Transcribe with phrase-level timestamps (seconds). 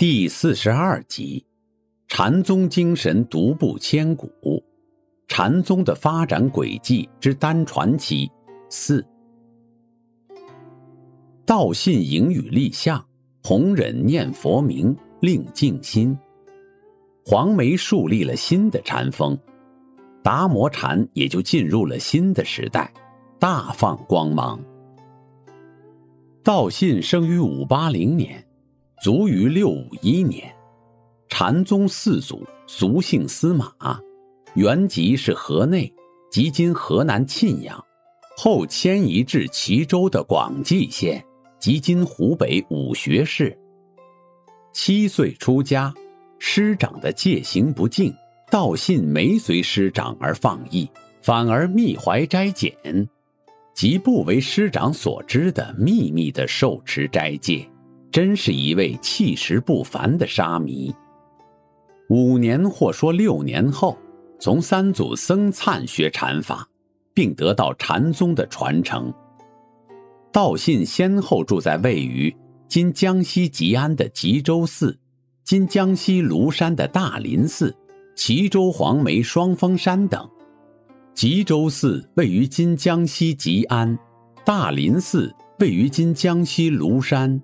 [0.00, 1.44] 第四十二集：
[2.08, 4.30] 禅宗精神独步千古，
[5.28, 8.26] 禅宗的发展轨迹之单传奇
[8.70, 9.04] 四。
[11.44, 13.06] 道信迎语立相，
[13.44, 14.96] 弘忍念佛名。
[15.20, 16.18] 令静心。
[17.26, 19.38] 黄梅树立了新的禅风，
[20.22, 22.90] 达摩禅也就进入了新的时代，
[23.38, 24.58] 大放光芒。
[26.42, 28.42] 道信生于五八零年，
[29.00, 30.54] 卒于六五一年。
[31.28, 33.72] 禅宗四祖俗姓司马，
[34.54, 35.90] 原籍是河内
[36.30, 37.82] （即今河南沁阳），
[38.36, 41.24] 后迁移至齐州的广济县
[41.58, 43.56] （即今湖北武穴市）。
[44.74, 45.94] 七岁出家，
[46.38, 48.12] 师长的戒行不敬，
[48.50, 50.86] 道信没随师长而放逸，
[51.22, 52.74] 反而密怀斋减，
[53.72, 57.66] 即不为师长所知的秘密的受持斋戒，
[58.10, 60.94] 真是一位气势不凡的沙弥。
[62.08, 63.96] 五年或说六年后，
[64.38, 66.68] 从三祖僧璨学禅法，
[67.14, 69.12] 并得到禅宗的传承。
[70.32, 72.34] 道信先后住在位于。
[72.68, 74.96] 今江西吉安的吉州寺，
[75.42, 77.76] 今江西庐山的大林寺，
[78.14, 80.30] 齐州黄梅双峰山等。
[81.12, 83.98] 吉州寺位于今江西吉安，
[84.44, 87.42] 大林寺位于今江西庐山。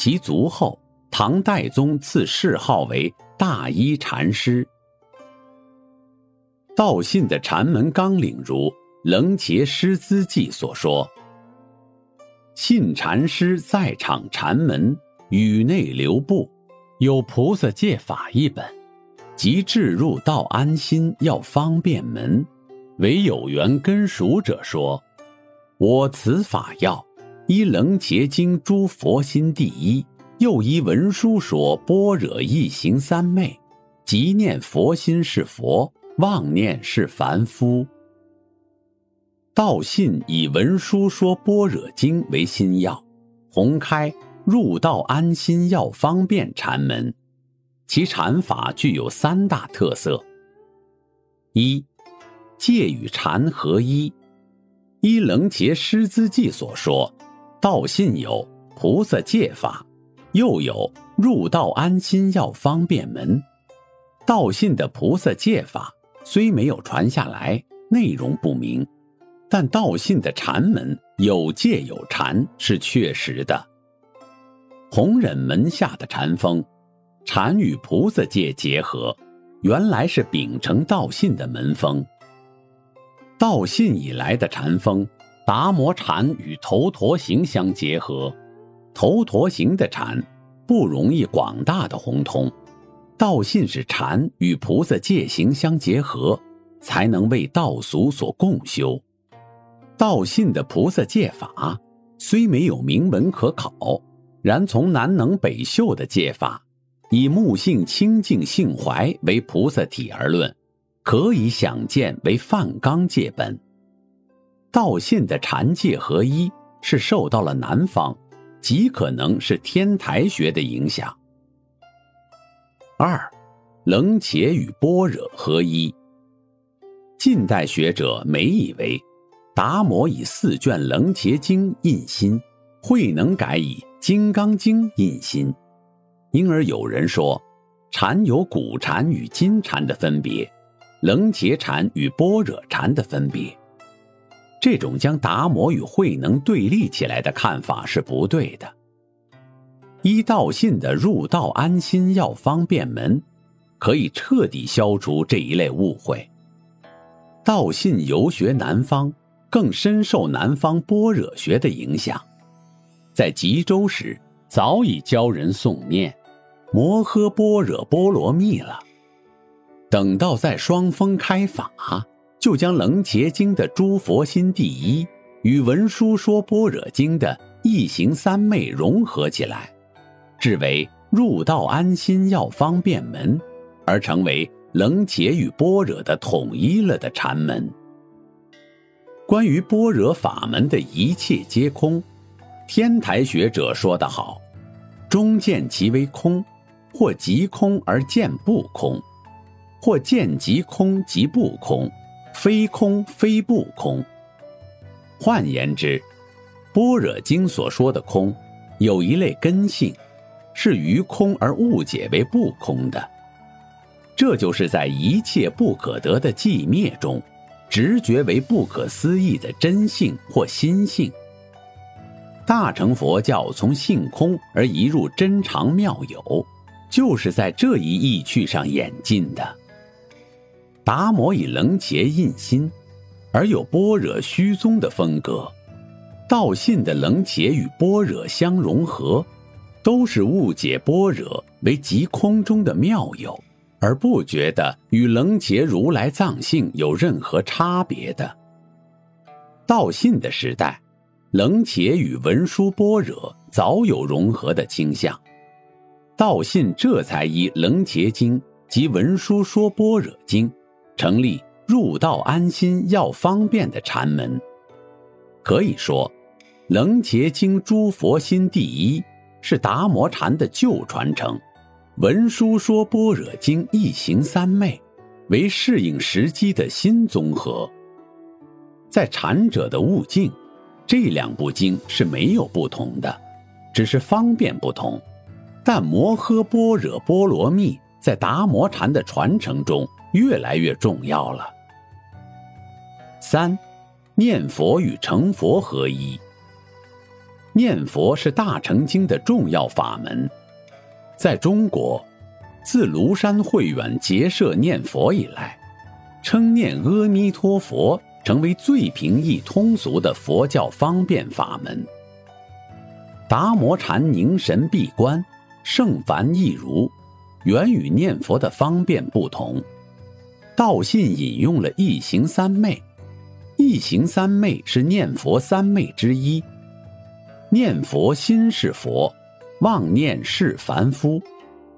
[0.00, 4.66] 其卒后，唐代宗赐谥号为大一禅师。
[6.74, 8.56] 道信的禅门纲领如
[9.04, 11.06] 《楞伽师资记》所说。
[12.54, 14.96] 信禅师在场禅门
[15.28, 16.50] 宇内留步，
[17.00, 18.64] 有菩萨戒法一本，
[19.36, 22.42] 即至入道安心要方便门，
[23.00, 24.98] 唯有缘根熟者说
[25.76, 27.04] ：“我此法要
[27.50, 30.06] 依楞伽经诸佛心第一，
[30.38, 33.58] 又依文殊说般若一行三昧，
[34.04, 37.84] 即念佛心是佛，妄念是凡夫。”
[39.52, 43.04] 道信以文殊说般若经为心要，
[43.50, 47.12] 弘开入道安心要方便禅门，
[47.88, 50.24] 其禅法具有三大特色：
[51.54, 51.84] 一，
[52.56, 54.12] 戒与禅合一。
[55.00, 57.12] 依楞伽师资记所说，
[57.60, 59.84] 道信有菩萨戒法，
[60.32, 63.38] 又有入道安心要方便门。
[64.26, 65.92] 道信的菩萨戒法
[66.24, 68.86] 虽没有传下来，内容不明。
[69.50, 73.62] 但道信的禅门有戒有禅是确实的。
[74.90, 76.64] 弘忍门下的禅风，
[77.26, 79.14] 禅与菩萨戒结合，
[79.60, 82.02] 原来是秉承道信的门风。
[83.38, 85.06] 道信以来的禅风，
[85.50, 88.32] 达摩禅与头陀行相结合，
[88.94, 90.16] 头陀行的禅
[90.64, 92.48] 不容易广大的宏通，
[93.18, 96.38] 道信是禅与菩萨戒行相结合，
[96.80, 98.96] 才能为道俗所共修。
[99.98, 101.76] 道信的菩萨戒法
[102.16, 104.00] 虽没有明文可考，
[104.42, 106.62] 然从南能北秀的戒法，
[107.10, 110.54] 以木性清净性怀为菩萨体而论，
[111.02, 113.58] 可以想见为梵纲戒本。
[114.72, 116.50] 道信的禅戒合一，
[116.82, 118.16] 是受到了南方，
[118.60, 121.16] 极可能是天台学的影响。
[122.98, 123.20] 二，
[123.84, 125.94] 楞伽与般若合一。
[127.18, 129.00] 近代学者没以为。
[129.52, 132.40] 达摩以四卷《楞伽经》印心，
[132.80, 135.52] 慧能改以《金刚经》印心，
[136.30, 137.38] 因而有人说，
[137.90, 140.50] 禅有古禅与今禅的分别，
[141.02, 143.54] 楞伽禅与般若禅的分别。
[144.60, 148.70] 这种将达摩与慧能对立起来的看法是不对的。
[150.02, 153.22] 依道信的入道安心要方便门，
[153.78, 156.28] 可以彻底消除这一类误会。
[157.44, 159.12] 道信游学南方。
[159.52, 162.22] 更深受南方般若学的影响，
[163.12, 164.16] 在吉州时
[164.46, 166.14] 早已教人诵念
[166.72, 168.78] “摩诃般若波罗蜜”了。
[169.90, 171.72] 等到在双峰开法，
[172.40, 175.06] 就将《楞伽经》的诸佛心第一
[175.42, 179.70] 与《文殊说般若经》的一行三昧融合起来，
[180.38, 183.38] 制为入道安心要方便门，
[183.84, 187.70] 而成为冷解与般若的统一了的禅门。
[189.26, 192.02] 关于般若法门的一切皆空，
[192.66, 194.40] 天台学者说得好
[195.10, 196.42] ：“终见其为空，
[196.94, 198.98] 或即空而见不空，
[199.78, 201.88] 或见即空即不空，
[202.34, 204.04] 非空非不空。”
[205.20, 205.98] 换言之，
[206.72, 208.34] 《般若经》所说的空，
[208.78, 209.94] 有一类根性，
[210.54, 213.06] 是于空而误解为不空的。
[214.16, 217.22] 这就是在一切不可得的寂灭中，
[217.68, 221.12] 直觉为不可思议的真性或心性。
[222.46, 226.46] 大乘佛教从性空而移入真常妙有，
[226.90, 229.56] 就是在这一意趣上演进的。
[230.90, 232.68] 达摩以楞伽印心。
[233.30, 235.46] 而有般若虚宗的风格，
[236.28, 239.24] 道信的冷解与般若相融合，
[239.84, 243.38] 都是误解般若为即空中的妙有，
[243.78, 248.36] 而不觉得与冷解如来藏性有任何差别的。
[249.68, 250.80] 道信的时代，
[251.30, 255.16] 冷解与文殊般若早有融合的倾向，
[256.16, 260.50] 道信这才以楞伽经及文殊说般若经
[261.00, 261.42] 成立。
[261.66, 264.40] 入道安心要方便的禅门，
[265.40, 266.10] 可以说，
[266.66, 269.00] 楞伽经诸佛心第一
[269.40, 271.40] 是达摩禅的旧传承，
[271.98, 274.82] 文殊说般若经一行三昧
[275.28, 277.70] 为适应时机的新综合。
[278.88, 280.28] 在禅者的悟境，
[280.88, 283.16] 这两部经是没有不同的，
[283.72, 285.00] 只是方便不同。
[285.64, 291.48] 但摩诃般若波罗蜜在达摩禅的传承中越来越重要了。
[293.20, 293.58] 三，
[294.14, 296.18] 念佛与成佛合一。
[297.52, 300.30] 念佛是大乘经的重要法门，
[301.16, 302.04] 在中国，
[302.62, 305.58] 自庐山慧远结社念佛以来，
[306.22, 311.84] 称念阿弥陀佛成为最平易通俗的佛教方便法门。
[313.28, 315.24] 达摩禅凝神闭关，
[315.62, 316.90] 圣凡亦如，
[317.44, 319.60] 原与念佛的方便不同。
[320.56, 322.82] 道信引用了一行三昧。
[323.56, 326.42] 一行三昧是念佛三昧之一，
[327.50, 329.14] 念佛心是佛，
[329.60, 331.20] 妄念是凡夫，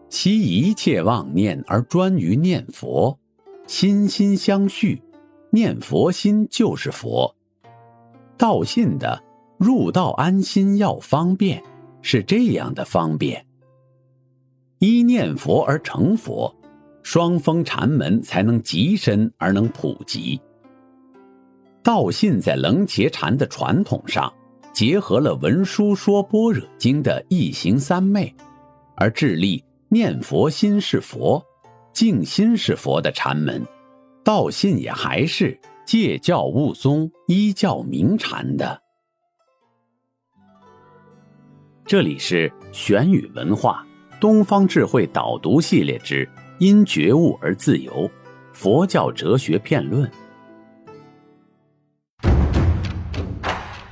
[0.08, 3.18] 其一切妄念而专于念佛，
[3.66, 5.02] 心心相续，
[5.50, 7.34] 念佛心就是佛。
[8.36, 9.20] 道信的
[9.58, 11.62] 入道安心要方便，
[12.00, 13.44] 是这样的方便。
[14.78, 16.54] 一念佛而成佛，
[17.12, 20.40] 双峰禅门才能极深而能普及。
[21.82, 24.32] 道信在楞伽禅的传统上，
[24.72, 28.34] 结合了文殊说般若经的一行三昧，
[28.96, 31.44] 而致力念佛心是佛，
[31.92, 33.62] 静心是佛的禅门。
[34.24, 38.80] 道信也还是借教悟宗、依教明禅的。
[41.84, 43.86] 这里是玄宇文化
[44.18, 46.26] 东方智慧导读系列之
[46.62, 48.08] “因觉悟而自由”
[48.54, 50.08] 佛教哲学辩论。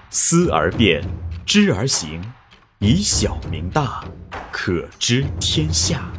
[0.08, 1.02] 思而变，
[1.44, 2.22] 知而行，
[2.78, 4.04] 以小明大，
[4.52, 6.12] 可知天下。